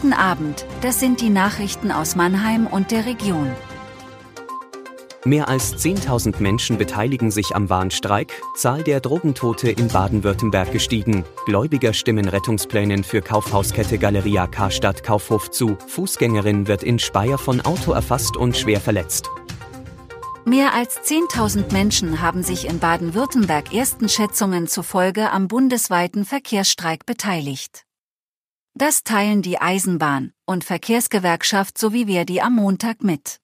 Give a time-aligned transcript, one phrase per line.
[0.00, 3.50] Guten Abend, das sind die Nachrichten aus Mannheim und der Region.
[5.24, 11.92] Mehr als 10.000 Menschen beteiligen sich am Warnstreik, Zahl der Drogentote in Baden-Württemberg gestiegen, Gläubiger
[11.92, 18.36] stimmen Rettungsplänen für Kaufhauskette Galeria Karstadt Kaufhof zu, Fußgängerin wird in Speyer von Auto erfasst
[18.36, 19.28] und schwer verletzt.
[20.44, 27.87] Mehr als 10.000 Menschen haben sich in Baden-Württemberg ersten Schätzungen zufolge am bundesweiten Verkehrsstreik beteiligt.
[28.78, 33.40] Das teilen die Eisenbahn- und Verkehrsgewerkschaft sowie Verdi am Montag mit.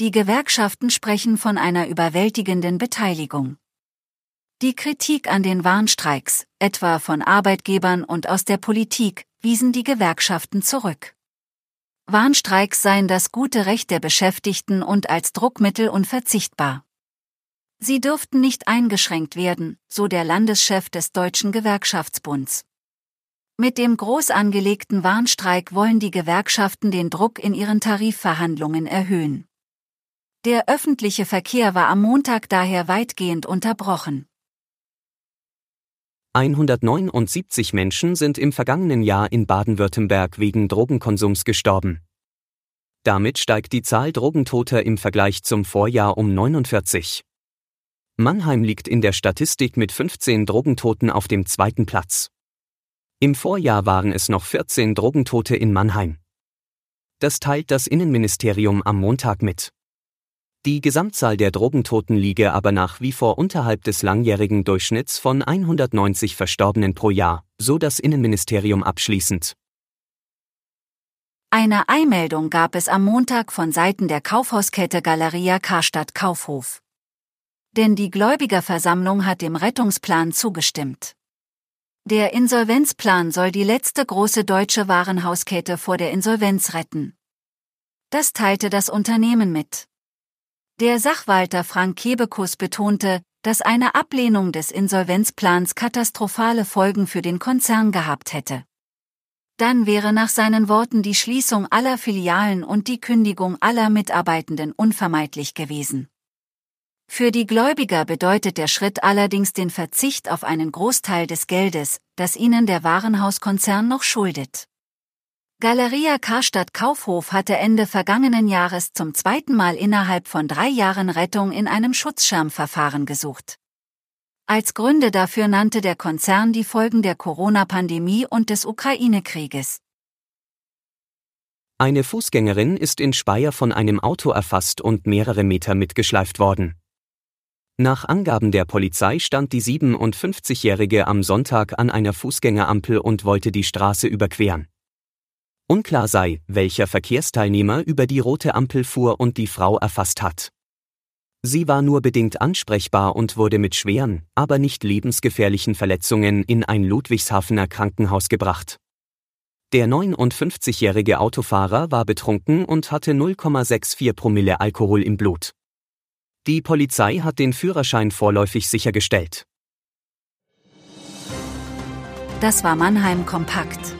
[0.00, 3.56] Die Gewerkschaften sprechen von einer überwältigenden Beteiligung.
[4.60, 10.60] Die Kritik an den Warnstreiks, etwa von Arbeitgebern und aus der Politik, wiesen die Gewerkschaften
[10.60, 11.14] zurück.
[12.06, 16.84] Warnstreiks seien das gute Recht der Beschäftigten und als Druckmittel unverzichtbar.
[17.78, 22.64] Sie dürften nicht eingeschränkt werden, so der Landeschef des Deutschen Gewerkschaftsbunds.
[23.58, 29.46] Mit dem groß angelegten Warnstreik wollen die Gewerkschaften den Druck in ihren Tarifverhandlungen erhöhen.
[30.44, 34.26] Der öffentliche Verkehr war am Montag daher weitgehend unterbrochen.
[36.34, 42.00] 179 Menschen sind im vergangenen Jahr in Baden-Württemberg wegen Drogenkonsums gestorben.
[43.04, 47.22] Damit steigt die Zahl Drogentoter im Vergleich zum Vorjahr um 49.
[48.16, 52.30] Mannheim liegt in der Statistik mit 15 Drogentoten auf dem zweiten Platz.
[53.22, 56.18] Im Vorjahr waren es noch 14 Drogentote in Mannheim.
[57.20, 59.68] Das teilt das Innenministerium am Montag mit.
[60.66, 66.34] Die Gesamtzahl der Drogentoten liege aber nach wie vor unterhalb des langjährigen Durchschnitts von 190
[66.34, 69.52] Verstorbenen pro Jahr, so das Innenministerium abschließend.
[71.50, 76.82] Eine Eilmeldung gab es am Montag von Seiten der Kaufhauskette Galeria Karstadt Kaufhof.
[77.76, 81.14] Denn die Gläubigerversammlung hat dem Rettungsplan zugestimmt.
[82.04, 87.16] Der Insolvenzplan soll die letzte große deutsche Warenhauskette vor der Insolvenz retten.
[88.10, 89.86] Das teilte das Unternehmen mit.
[90.80, 97.92] Der Sachwalter Frank Kebekus betonte, dass eine Ablehnung des Insolvenzplans katastrophale Folgen für den Konzern
[97.92, 98.64] gehabt hätte.
[99.56, 105.54] Dann wäre nach seinen Worten die Schließung aller Filialen und die Kündigung aller Mitarbeitenden unvermeidlich
[105.54, 106.08] gewesen.
[107.14, 112.36] Für die Gläubiger bedeutet der Schritt allerdings den Verzicht auf einen Großteil des Geldes, das
[112.36, 114.66] ihnen der Warenhauskonzern noch schuldet.
[115.60, 121.52] Galeria Karstadt Kaufhof hatte Ende vergangenen Jahres zum zweiten Mal innerhalb von drei Jahren Rettung
[121.52, 123.58] in einem Schutzschirmverfahren gesucht.
[124.46, 129.80] Als Gründe dafür nannte der Konzern die Folgen der Corona-Pandemie und des Ukraine-Krieges.
[131.76, 136.78] Eine Fußgängerin ist in Speyer von einem Auto erfasst und mehrere Meter mitgeschleift worden.
[137.78, 143.64] Nach Angaben der Polizei stand die 57-Jährige am Sonntag an einer Fußgängerampel und wollte die
[143.64, 144.68] Straße überqueren.
[145.68, 150.50] Unklar sei, welcher Verkehrsteilnehmer über die rote Ampel fuhr und die Frau erfasst hat.
[151.40, 156.84] Sie war nur bedingt ansprechbar und wurde mit schweren, aber nicht lebensgefährlichen Verletzungen in ein
[156.84, 158.76] Ludwigshafener Krankenhaus gebracht.
[159.72, 165.52] Der 59-jährige Autofahrer war betrunken und hatte 0,64 Promille Alkohol im Blut.
[166.48, 169.44] Die Polizei hat den Führerschein vorläufig sichergestellt.
[172.40, 173.94] Das war Mannheim Kompakt.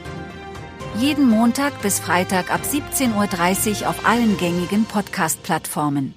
[0.99, 6.13] Jeden Montag bis Freitag ab 17.30 Uhr auf allen gängigen Podcast-Plattformen.